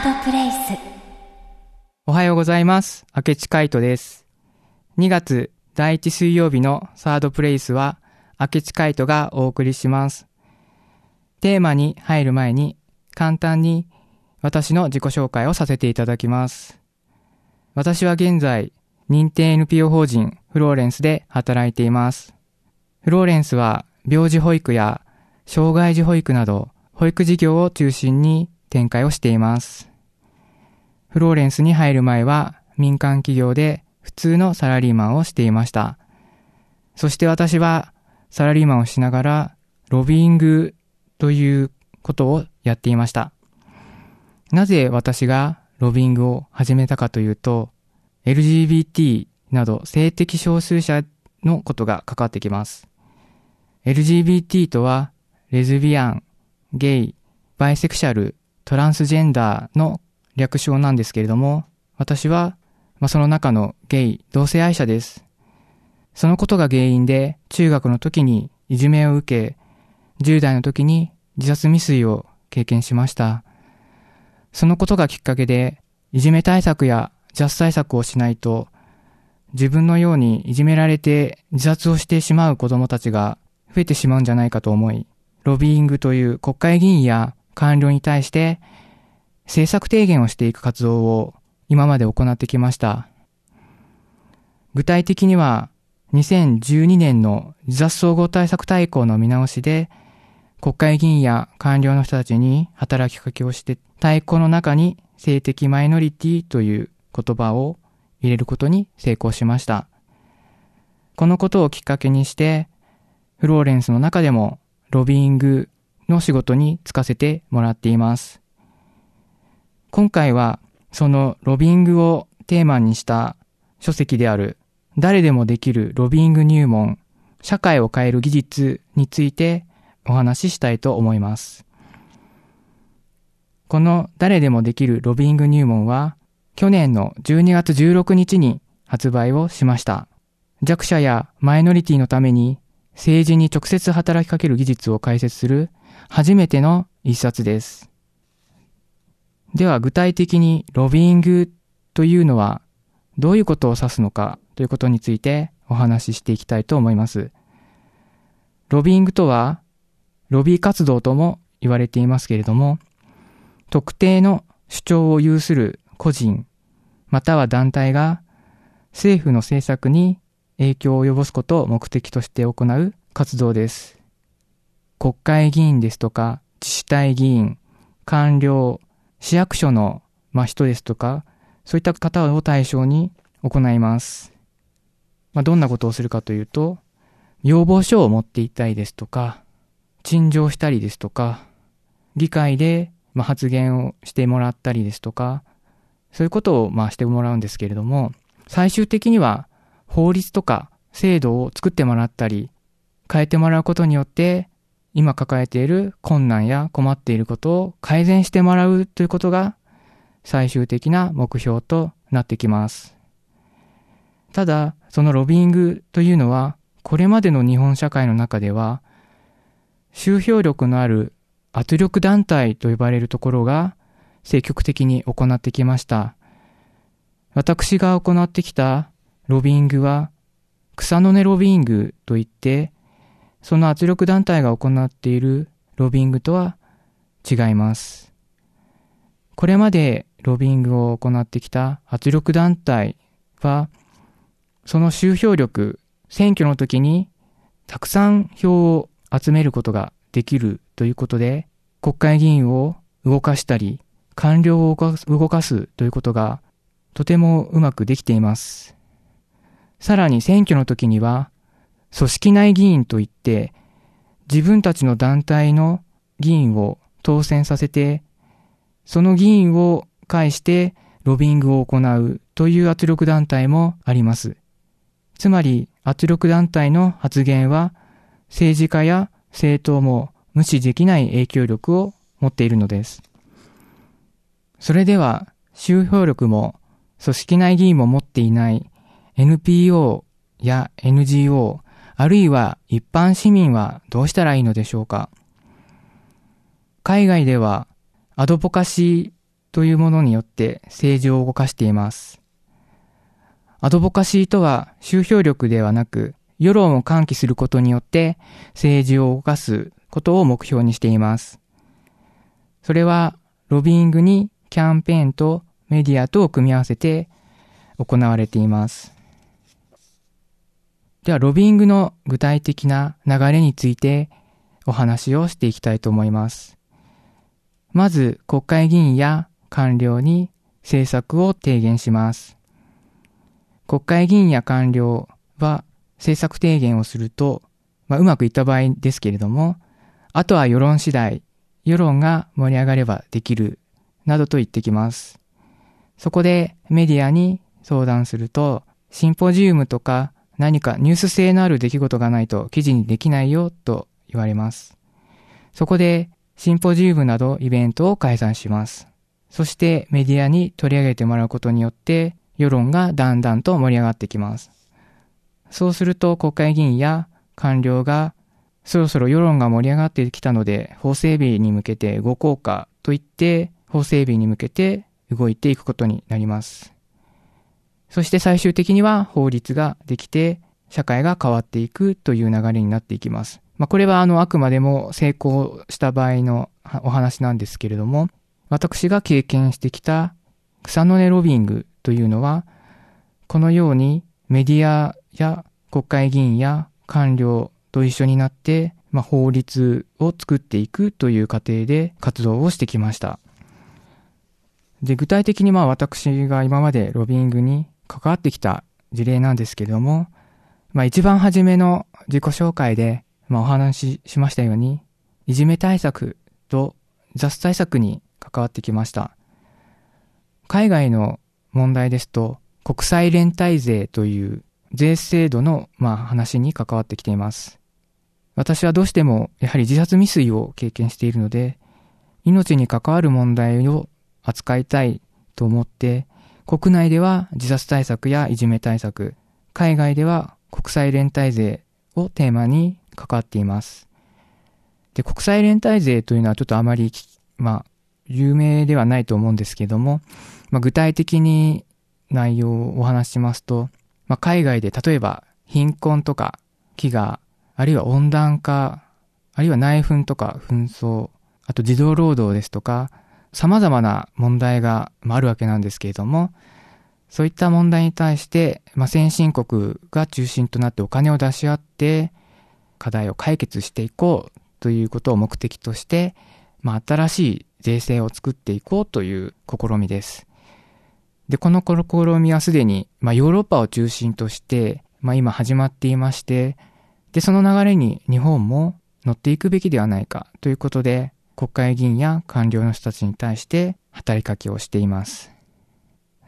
[0.00, 0.56] ードプレイス
[2.06, 3.04] おはようございます。
[3.14, 4.24] 明智海斗です。
[4.96, 7.98] 2月第1水曜日のサードプレイスは
[8.38, 10.26] 明智海斗がお送りします。
[11.42, 12.78] テーマに入る前に
[13.14, 13.88] 簡単に
[14.40, 16.80] 私の自己紹介をさせていただきます。
[17.74, 18.72] 私は現在
[19.10, 22.34] 認定 NPO 法人フローレンスで働いています。
[23.02, 25.02] フローレンスは病児保育や
[25.44, 29.89] 障害児保育など保育事業を中心に展開をしています。
[31.10, 35.98] フローレンスに入る前は民間企業で普通のサラリーマンをしていました。
[36.96, 37.92] そして私は
[38.30, 39.56] サラリーマンをしながら
[39.90, 40.74] ロビーング
[41.18, 41.70] という
[42.02, 43.32] ことをやっていました。
[44.52, 47.70] なぜ私がロビングを始めたかというと
[48.24, 51.02] LGBT など性的少数者
[51.42, 52.86] のことが関わってきます。
[53.84, 55.10] LGBT とは
[55.50, 56.22] レズビアン、
[56.72, 57.14] ゲイ、
[57.58, 60.00] バイセクシャル、トランスジェンダーの
[60.40, 61.64] 略称なんですけれども、
[61.96, 62.56] 私は、
[62.98, 65.24] まあ、その中のゲイ、同性愛者です。
[66.14, 69.56] そのことが原因で中学の時にいじめを受け、
[70.24, 73.44] 10代の時に自殺未遂を経験しました。
[74.52, 75.80] そのことがきっかけで、
[76.12, 78.68] いじめ対策や自殺対策をしないと、
[79.52, 83.38] 自分のようにいじめられて自殺をしてしまう子供たちが
[83.74, 85.06] 増えてしまうんじゃないかと思い、
[85.44, 88.60] ロビーイングという国会議員や官僚に対して
[89.50, 91.34] 政策提言をしていく活動を
[91.68, 93.08] 今まで行ってきました。
[94.74, 95.70] 具体的には
[96.12, 99.90] 2012年の自殺総合対策大綱の見直しで
[100.60, 107.76] 国会議員や官僚の人たちに働きかけをして大綱の中に性的マイノリティという言葉を
[108.20, 109.88] 入れることに成功しました。
[111.16, 112.68] このことをきっかけにして
[113.38, 115.68] フローレンスの中でもロビーング
[116.08, 118.39] の仕事に就かせてもらっています。
[119.90, 120.60] 今回は
[120.92, 123.36] そのロビングをテーマにした
[123.80, 124.56] 書籍である
[124.98, 126.98] 誰でもできるロビング入門
[127.42, 129.64] 社会を変える技術について
[130.06, 131.64] お話ししたいと思います。
[133.68, 136.16] この誰でもできるロビング入門は
[136.56, 140.08] 去年の12月16日に発売をしました。
[140.62, 142.58] 弱者やマイノリティのために
[142.94, 145.70] 政治に直接働きかける技術を解説する
[146.08, 147.89] 初めての一冊です。
[149.54, 151.50] では具体的にロビーング
[151.94, 152.62] というのは
[153.18, 157.30] どういうことを指すのかということについてお話ししていきたいと思います。
[158.68, 159.60] ロビーングとは
[160.28, 162.78] ロビー活動とも言われていますけれども
[163.68, 166.46] 特定の主張を有する個人
[167.08, 168.22] または団体が
[168.92, 170.18] 政府の政策に
[170.58, 173.98] 影響を及ぼすことを目的として行う活動です。
[174.98, 177.58] 国会議員ですとか、自治体議員、
[178.04, 178.80] 官僚、
[179.20, 181.24] 市役所の、まあ、人ですとか、
[181.64, 184.32] そういった方を対象に行います。
[185.32, 186.78] まあ、どんなことをするかというと、
[187.42, 189.42] 要望書を持っていったりですとか、
[190.02, 191.44] 陳情したりですとか、
[192.16, 195.42] 議会で、ま、発言をしてもらったりですとか、
[196.12, 198.12] そういうことをまあしてもらうんですけれども、
[198.48, 199.46] 最終的には
[199.86, 202.50] 法律とか制度を作ってもらったり、
[203.10, 204.48] 変えてもらうことによって、
[204.92, 209.56] 今抱えている困難や困っていることを改善してもらうということが
[210.24, 212.96] 最終的な目標となってきます。
[214.32, 218.82] ただ、そのロビングというのは、これまでの日本社会の中では、
[219.92, 221.12] 集票力のある
[221.52, 223.76] 圧力団体と呼ばれるところが
[224.22, 226.14] 積極的に行ってきました。
[227.34, 228.90] 私が行ってきた
[229.26, 230.10] ロビングは
[230.76, 232.72] 草の根ロビングといって
[233.42, 236.56] その圧力団体が行っているロビングとは
[237.28, 238.12] 違います。
[239.34, 242.96] これまでロビングを行ってきた圧力団体
[243.40, 243.68] は
[244.66, 247.08] その集票力、選挙の時に
[247.66, 251.48] たくさん票を集めることができるということで
[251.80, 253.80] 国会議員を動かしたり
[254.14, 256.42] 官僚を動かすということが
[256.92, 258.76] とてもうまくできています。
[259.78, 261.30] さらに選挙の時には、
[261.96, 263.52] 組織内議員といって、
[264.30, 265.82] 自分たちの団体の
[266.18, 268.02] 議員を当選させて、
[268.84, 274.36] その議員を介してロビングを行うという圧力団体もあります。
[275.18, 277.74] つまり圧力団体の発言は
[278.28, 283.02] 政治家や政党も無視できない影響力を持っているのです。
[284.58, 286.54] それでは、集票力も
[287.02, 288.70] 組織内議員も持っていない
[289.16, 290.04] NPO
[290.38, 291.60] や NGO、
[292.00, 295.10] あるいは一般市民はどうしたらいいのでしょうか？
[296.82, 297.66] 海外では
[298.16, 302.22] アドボカシーというものによって政治を動かしています。
[303.60, 308.16] アドボカシーとは集票力ではなく、世論を喚起することによって
[308.54, 311.38] 政治を動かすことを目標にしています。
[312.62, 313.18] それは、
[313.50, 317.10] ロビングにキャンペーンとメディアとを組み合わせて
[317.76, 318.94] 行われています。
[321.04, 324.10] では、ロビングの具体的な流れについて
[324.66, 326.58] お話をしていきたいと思います。
[327.72, 330.30] まず、国会議員や官僚に
[330.62, 332.36] 政策を提言します。
[333.66, 335.08] 国会議員や官僚
[335.38, 335.64] は
[335.96, 337.42] 政策提言をすると、
[337.88, 339.56] まあ、うまくいった場合ですけれども、
[340.12, 341.22] あとは世論次第、
[341.64, 343.58] 世論が盛り上がればできる、
[344.04, 345.18] などと言ってきます。
[345.96, 354.74] そこでメディアに相談すると、シンポジウムとか何かニュース性のある出来事がないと記事にできないよと言われます。
[355.52, 358.88] そこでシンポジウムなどイベントを開催します。
[359.28, 364.50] そしてメディアに取り上げてもらうことによって世論がだんだんと盛り上がってきます。
[365.50, 368.14] そうすると国会議員や官僚が
[368.64, 376.72] そろそろ世論が盛り上がってきたので法整備に向けて動こうかと言って法整備に向けて動いていくことになります。
[377.90, 380.40] そして最終的には法律ができて
[380.70, 383.40] 社会が変わっていくという流れになっていきます。
[383.58, 386.48] まあ、これはあのあくまでも成功した場合の
[386.82, 388.08] お話なんですけれども、
[388.48, 390.14] 私が経験してきた
[390.62, 392.46] 草の根ロビングというのは、
[393.26, 403.18] このようにメディアや国会議員や官僚と一緒になって、まあ、法律を作っていくという過程で活動をしてきました。
[404.82, 410.06] で、具体的にまあ私が今までロビングに関わってきた事例なんですけれども、
[410.72, 414.80] まあ一番初めの自己紹介で、まあお話ししましたように、
[415.26, 416.16] いじめ対策
[416.48, 416.76] と
[417.16, 419.16] 雑対策に関わってきました。
[420.46, 421.18] 海外の
[421.50, 427.58] 問題ですと、国際連帯税という税制度の、まあ、話に関わってきています。
[428.36, 431.58] 私はどうしてもやはり自殺未遂を経験しているので、
[432.24, 433.88] 命に関わる問題を
[434.22, 435.00] 扱いたい
[435.34, 436.06] と思って、
[436.50, 439.14] 国内では自殺対策やいじめ対策、
[439.52, 441.62] 海外では国際連帯税
[441.94, 443.86] をテーマに関わっています。
[444.94, 446.90] で、国際連帯税というのはちょっとあまり、
[447.38, 447.64] まあ、
[448.06, 450.00] 有名ではないと思うんですけども、
[450.50, 451.64] まあ、具体的に
[452.10, 453.68] 内容をお話しますと、
[454.08, 456.36] まあ、海外で例えば貧困とか
[456.76, 457.20] 飢餓、
[457.54, 458.82] あるいは温暖化、
[459.34, 461.10] あるいは内紛とか紛争、
[461.46, 462.90] あと児童労働ですとか、
[463.32, 466.32] 様々な問題があるわけなんですけれども、
[467.08, 472.12] そういった問題に対して、まあ、先進国が中心となってお金を出し合って、
[472.78, 476.14] 課題を解決していこうということを目的として、
[476.62, 480.26] まあ、新しい税制を作っていこうという試みです。
[481.28, 486.56] で、この試みはすでに、まあ、ヨーロッパを中心として、まあ、今始まっていまして、
[487.12, 495.30] で、その流れに日本も乗っていくべきではないかということで、国会議員や官僚の人たちに対して働きかけをしています。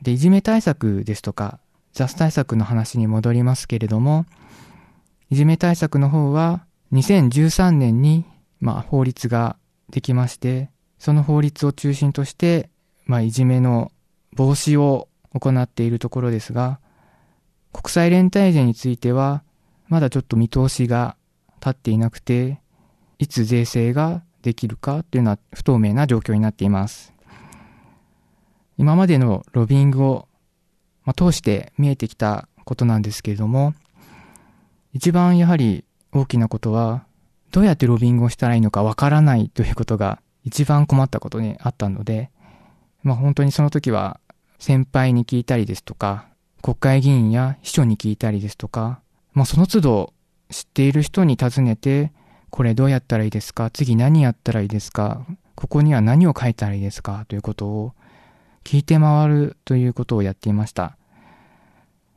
[0.01, 1.61] で、いじめ対策ですとか、
[1.93, 4.25] 雑対策の話に戻りますけれども、
[5.29, 6.65] いじめ対策の方は
[6.95, 8.25] 2013年に、
[8.59, 9.59] まあ、法律が
[9.91, 12.71] できまして、その法律を中心として、
[13.05, 13.93] まあ、いじめの
[14.35, 16.81] 防止を行っているところですが、
[17.75, 19.43] 国際連帯税については、
[19.89, 21.17] まだちょっと見通しが
[21.57, 22.63] 立っていなくて、
[23.19, 27.13] いつ税制ができるかというのは不透明な状況になっています。
[28.77, 30.29] 今までのロビングを、
[31.05, 33.75] まあ、通して見えてきたことなんですけれども、
[34.93, 37.05] 一番やはり大きなことは、
[37.51, 42.31] どうやってロビングをしたらいいのかわからないということが一番困ったことにあったので、
[43.03, 44.21] まあ本当にその時は
[44.59, 46.27] 先輩に聞いたりですとか、
[46.63, 49.01] 国会議員や秘書に聞いたりですとか、
[49.33, 50.13] まあその都度
[50.51, 52.13] 知っている人に尋ねて、
[52.53, 53.71] これどうやったらいいですか？
[53.71, 55.25] 次何やったらいいですか？
[55.55, 57.25] ここには何を書いたらいいですか？
[57.27, 57.95] ということを
[58.63, 60.99] 聞いて回るということをやっていました。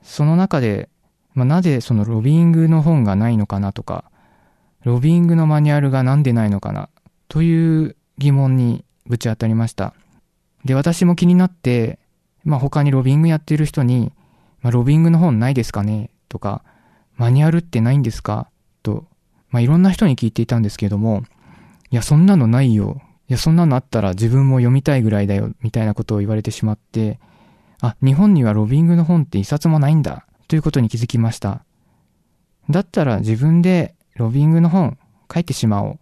[0.04, 0.90] その中で、
[1.36, 4.04] まあ、なぜそのロビングの本がないのかなとか、
[4.84, 6.90] ロビングのマニュアルがなんでないのかな？
[7.30, 9.94] という疑問にぶち当たりました。
[10.66, 11.98] で、私も気になって、
[12.44, 14.12] まあ、他にロビングやってる人に、
[14.62, 16.10] まあ、ロビングの本ないですかね？
[16.28, 16.62] とか、
[17.16, 18.50] マニュアルってないんですか、
[19.56, 21.24] まあ、いろんな人に聞いていたんですけども、
[21.90, 23.02] いや、そんなのないよ。
[23.30, 27.22] いや、そんなのあったら自分も読みたいぐらいだよ、みたいなことを言われてしまって、
[27.80, 31.64] あ、日本にはロビングの本って一冊もないんだ、ということに気づきました。
[32.70, 34.98] だったら自分でロビングの本
[35.34, 36.00] 書いてしまおう。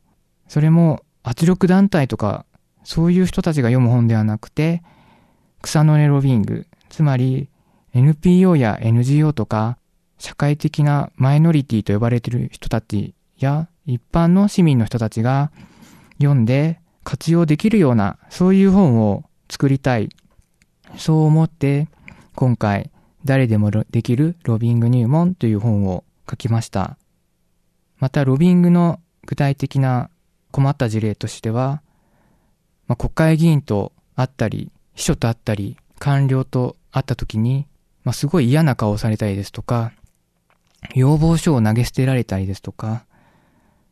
[0.47, 2.47] それも圧力団体とか
[2.83, 4.81] そういう人たちが読む本ではなくて、
[5.61, 7.49] 草の根ロビング、つまり
[7.93, 9.77] NPO や NGO とか
[10.17, 15.51] 社会的なマイノリティと呼ばれている人たちや一般の市民の人たちが
[16.17, 20.09] 読んで活用できるようなそういう本を作りたい。
[20.97, 21.87] そう思って
[22.35, 22.91] 今回
[23.25, 26.97] 誰でもできるロビング入門という本を書きました。
[27.99, 30.09] またロビングの具体的な
[30.51, 31.81] 困った事例としては、
[32.87, 37.65] まあ、国会議員と会ったり、秘書と会ったり、官僚と会った時に、
[38.03, 39.93] まあ、すごい嫌な顔をされたりですとか、
[40.95, 43.05] 要望書を投げ捨てられたりですとか、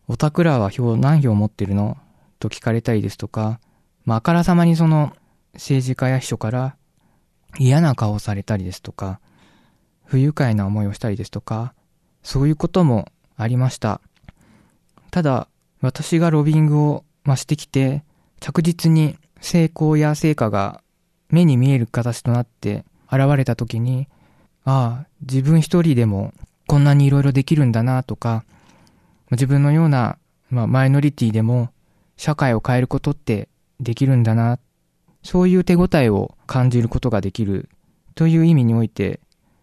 [0.08, 1.98] おたくらは票何票持ってるの？
[2.40, 3.60] と聞かれたりですとか、
[4.04, 5.14] まあ、あからさまにその
[5.54, 6.76] 政治家や秘書から
[7.60, 9.20] 嫌な顔をされたりですとか、
[10.06, 11.74] 不愉快な思いをしたりですとか、
[12.24, 14.02] そういうこともありました。
[15.12, 15.48] ただ、
[15.82, 18.04] 私がロビングを増してきて、
[18.40, 20.82] 着実に成功や成果が
[21.30, 24.08] 目に見える形となって現れた時に、
[24.66, 26.34] ああ、自分一人でも
[26.68, 28.44] こんなに色々できるんだなとか、
[29.32, 30.18] 自分のような、
[30.50, 31.70] まあ、マイノリティでも
[32.18, 34.60] 社会を変えることってできるんだな、
[35.24, 37.70] そういう手応えを感じることができる
[38.16, 39.20] という意味において、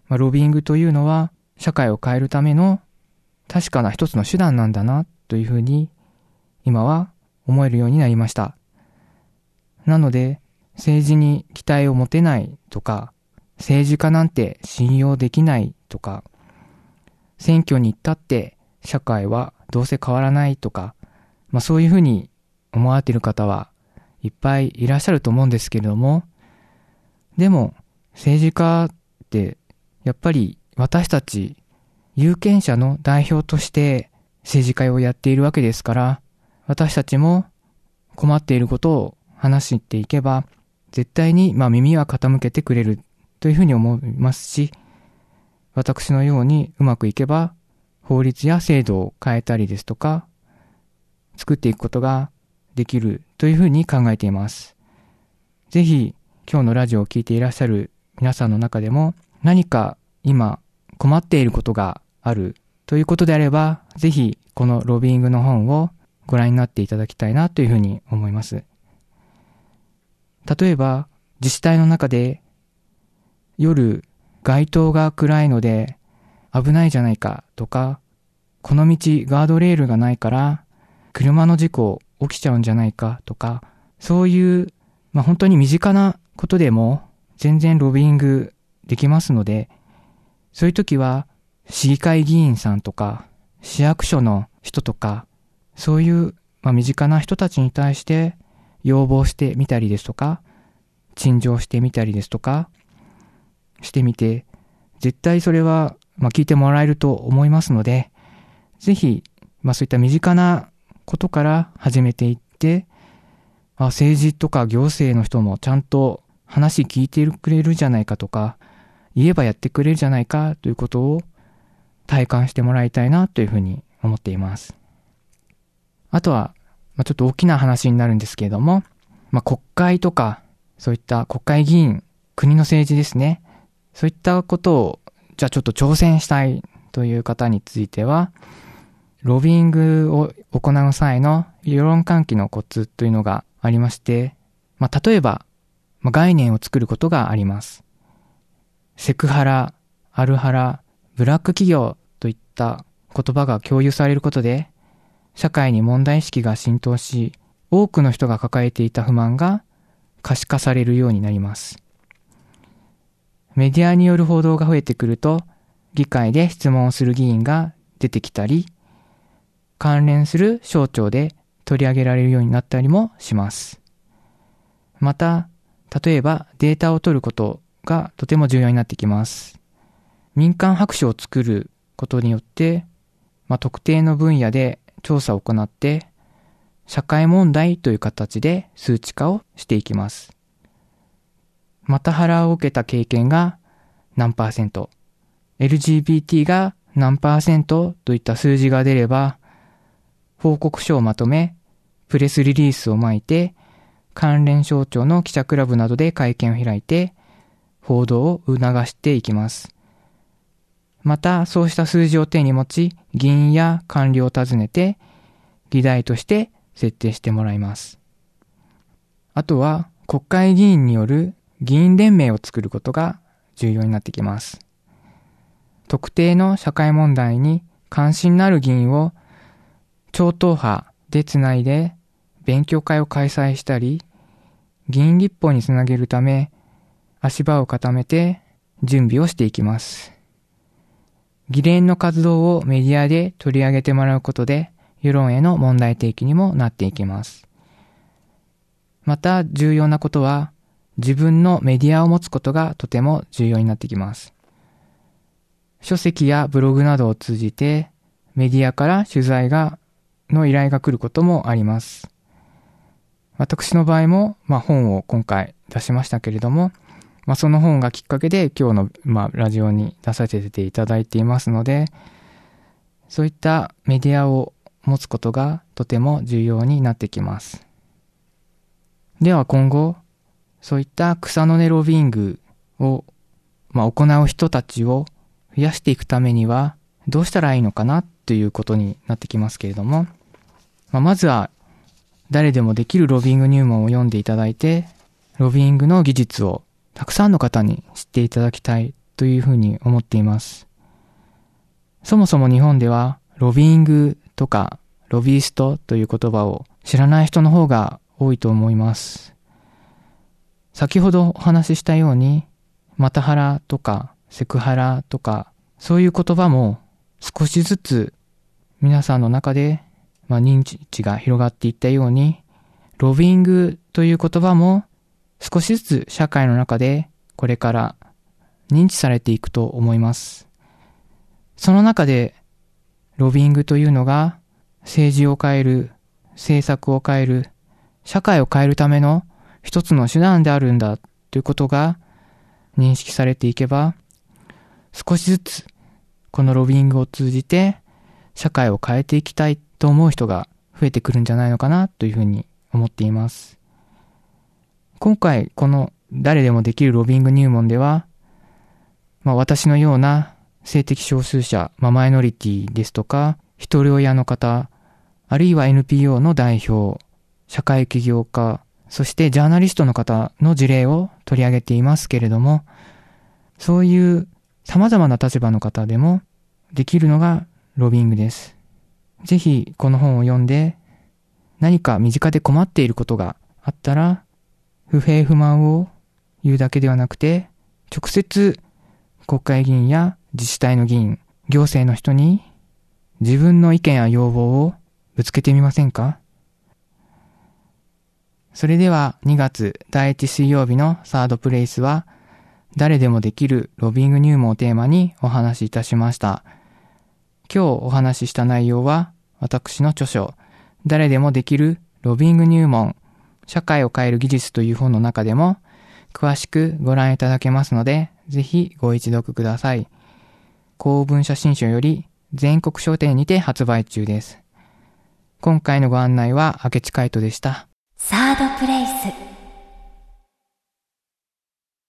[0.09, 2.81] まあ、ロビングというのは社会を変えるための
[3.47, 5.91] 確かな一つの手段なんだなというふうに
[6.65, 7.11] 今は
[7.47, 8.57] 思えるようになりました。
[9.87, 10.41] なので
[10.75, 13.13] 政治に期待を持てないとか
[13.57, 16.25] 政治家なんて信用できないとか
[17.39, 20.95] 選挙に行ったって社会はどうせ変わらないとか、
[21.51, 22.31] まあそういうふうに
[22.73, 23.71] 思われている方は
[24.23, 26.25] いっぱいいらっしゃると思うんですけれども、
[27.37, 27.75] でも
[28.15, 28.89] 政治家っ
[29.31, 29.57] て
[30.05, 31.57] やっぱり私たち
[32.17, 34.11] 有権者の代表として
[34.43, 36.21] 政治家をやっているわけですから、
[36.67, 37.47] 私たちも
[38.17, 40.45] 困っていることを話していけば、
[40.91, 43.01] 絶対にまあ耳は傾けてくれる
[43.41, 44.73] というふうに思いますし、
[45.75, 47.55] 私のようにうまくいけば、
[48.09, 50.27] 法律や制度を変えたりですとか、
[51.37, 52.31] 作っていくことが
[52.75, 54.77] できるというふうに考えています。
[55.69, 56.15] ぜひ、
[56.51, 60.59] 今日のラジオを聴いていらっしゃる皆さんの中でも、何か今
[60.97, 65.91] 困っていることがあるということであれば、ぜひこのロビングの本を
[66.27, 68.65] ご覧になっていただきたいなというふうに思います。
[70.59, 71.09] 例えば、
[71.43, 72.41] 自治体の中で
[73.59, 74.03] 夜
[74.45, 75.98] 街灯が暗いので
[76.53, 78.01] 危ないじゃないかとか、
[78.63, 80.65] この道ガードレールがないから
[81.13, 83.63] 車の事故起きちゃうんじゃないかとか、
[83.99, 84.69] そういう、
[85.13, 87.03] まあ、本当に身近なことでも
[87.37, 88.53] 全然ロビング
[88.87, 89.69] できますので、
[90.53, 91.27] そういう時は
[91.69, 93.27] 市議会議員さんとか
[93.63, 95.27] 市役所の人とか、
[95.77, 98.37] そういう、まあ、身近な人たちに対して
[98.83, 100.41] 要望してみたりですとか、
[101.15, 102.69] 陳情してみたりですとか、
[103.83, 104.47] してみて、
[105.01, 108.11] 絶対それは、まあ、聞いてもらえると思いますので、
[108.79, 109.25] ぜひ、
[109.63, 110.69] まあ、そういった身近な
[111.05, 112.87] ことから始めていって、
[113.77, 118.57] まあ政治とか行政の人もちゃんと話聞いてくれるじゃないかとか、
[119.15, 121.21] 言えばやってくれるじゃないかということを
[122.07, 124.75] 体感してもらいたいなというふうに思っています。
[126.11, 126.55] あとは、
[126.97, 128.83] まあ、ちょっと大きな話になるんですけれども、
[129.31, 130.43] まあ、国会とか、
[130.79, 132.03] そういった国会議員、
[132.35, 133.43] 国の政治ですね。
[133.93, 135.01] そういったことを、
[135.39, 138.33] じゃあちょっと挑戦したいという方については、
[139.23, 144.35] ロビングを行う際の世論喚起のコツというのがありまして、
[144.79, 145.47] まあ、例えば、
[146.01, 147.85] まあ、概念を作ることがあります。
[148.97, 149.75] セクハラ、
[150.13, 150.83] アルハラ、
[151.15, 154.69] ブラック企業といった言葉が共有されることで、
[155.37, 157.33] 社会に問題意識が浸透し、
[157.71, 159.63] 多くの人が抱えていた不満が
[160.21, 161.79] 可視化されるようになります。
[163.55, 165.43] メディアによる報道が増えてくると、
[165.95, 168.67] 議会で質問をする議員が出てきたり、
[169.79, 173.81] 関連する省庁で取り上げられるようになったりもします。
[175.01, 175.49] また、
[176.05, 179.59] 例えばデータを取ることがとても重要になってきます。
[180.35, 182.87] 民間白書を作ることによって、
[183.49, 186.07] まあ、特定の分野で調査を行って、
[186.87, 190.38] 社会問題という形で数値化をしていきます。
[191.89, 193.57] また腹を受けた経験が
[194.15, 194.91] 何パーセント、
[195.59, 199.39] LGBT が何パーセントといった数字が出れば、
[200.37, 201.57] 報告書をまとめ、
[202.09, 203.55] プレスリリースを巻いて、
[204.13, 207.15] 関連省庁の記者クラブなどで会見を開いて、
[207.81, 209.75] 報道を促していきます。
[211.03, 214.99] また、そうした数字を手に持ち、議員や官僚を訪ねて、
[215.71, 217.99] 議題として設定してもらいます。
[219.33, 223.21] あとは、国会議員による議員連盟を作ることが
[223.57, 224.61] 重要になってきます。
[225.89, 229.13] 特定の社会問題に関心のある議員を
[230.13, 231.95] 超党派でつないで
[232.45, 234.03] 勉強会を開催したり、
[234.89, 236.51] 議員立法につなげるため
[237.21, 238.41] 足場を固めて
[238.83, 240.13] 準備をしていきます。
[241.51, 247.47] 議連の活動をメディアで取り上げてもらうことで世論への問題提起にもなっていきます。
[249.05, 250.53] また重要なことは
[250.99, 254.35] 自分のメディアを持つことがとても重要になってきます。
[255.81, 257.91] 書籍やブログなどを通じて
[258.39, 259.81] メディアから取材が、
[260.31, 262.09] の依頼が来ることもあります。
[263.37, 266.71] 私の場合も、まあ、本を今回出しましたけれども、
[267.27, 271.87] まあ、その本がきっかけで今日の、まあ、ラジオに出させていただいていますので、
[273.09, 274.53] そういったメディアを
[274.85, 277.67] 持つことがとても重要になってきます。
[279.21, 279.97] では今後、
[280.61, 282.39] そういった草の根ロビング
[282.79, 283.05] を、
[283.71, 285.07] まあ、行う人たちを
[285.57, 290.07] 増やしていくためにはどうしたらいいのかなということになってきますけれども、
[290.91, 291.51] まあ、まずは
[292.31, 294.87] 誰でもできるロビング入門を読んでいただいて、
[295.39, 296.63] ロビングの技術を
[296.93, 300.67] たくさんの方に知っていただきたいというふうに思っています。
[302.03, 309.35] そもそも日本ではロビングとかロビーストという言葉を知らない人の方が多いと思います。
[310.73, 312.45] 先ほどお話ししたように、
[312.97, 316.79] マタハラとかセクハラとか、そういう言葉も
[317.21, 318.15] 少しずつ
[318.81, 319.83] 皆さんの中で、
[320.29, 322.43] まあ、認知が広がっていったように、
[322.99, 324.85] ロビングという言葉も
[325.41, 327.97] 少しずつ社会の中でこれから
[328.71, 330.49] 認知されていくと思います。
[331.57, 332.35] その中で、
[333.17, 334.39] ロビングというのが
[334.83, 335.91] 政治を変える、
[336.33, 337.51] 政策を変える、
[338.05, 339.25] 社会を変えるための
[339.63, 340.99] 一つの手段であるんだ
[341.31, 341.99] ということが
[342.77, 343.95] 認識されていけば、
[344.93, 345.67] 少しずつ
[346.31, 347.79] このロビングを通じて
[348.35, 350.49] 社会を変えていきたいと思う人が
[350.81, 353.59] 増えてくるんじゃないのかなというふうに思っています。
[354.99, 358.07] 今回この誰でもできるロビング入門では、
[359.23, 364.71] まあ、私のような性的少数者、まあ、マイノリティですとか、一人親の方、
[365.29, 367.05] あるいは NPO の代表、
[367.47, 372.65] 社会起業家、そしてジャーナリストの方の事例を取り上げていますけれども、
[373.59, 374.27] そういう
[374.65, 376.23] 様々な立場の方でも
[376.73, 377.47] できるのが
[377.77, 378.57] ロビングです。
[379.25, 380.77] ぜひこの本を読んで
[381.61, 384.23] 何か身近で困っていることがあったら
[384.89, 385.89] 不平不満を
[386.45, 387.49] 言うだけではなくて、
[387.95, 388.59] 直接
[389.27, 392.43] 国会議員や自治体の議員、行政の人に
[393.21, 394.75] 自分の意見や要望を
[395.17, 396.19] ぶつけてみませんか？
[398.59, 402.09] それでは2月第1水曜日のサードプレイスは
[402.77, 406.43] 誰でもできるロビング入門をテーマにお話しいたしました。
[407.55, 410.35] 今日お話しした内容は私の著書
[410.87, 412.97] 誰でもできるロビング入門
[413.47, 415.59] 社会を変える技術という本の中でも
[416.13, 419.87] 詳しくご覧いただけますので、ぜひご一読ください。
[420.79, 424.41] 公文写真書より全国書店にて発売中です。
[425.41, 427.68] 今回のご案内は明智海斗でした。
[428.01, 429.28] サードプレイス。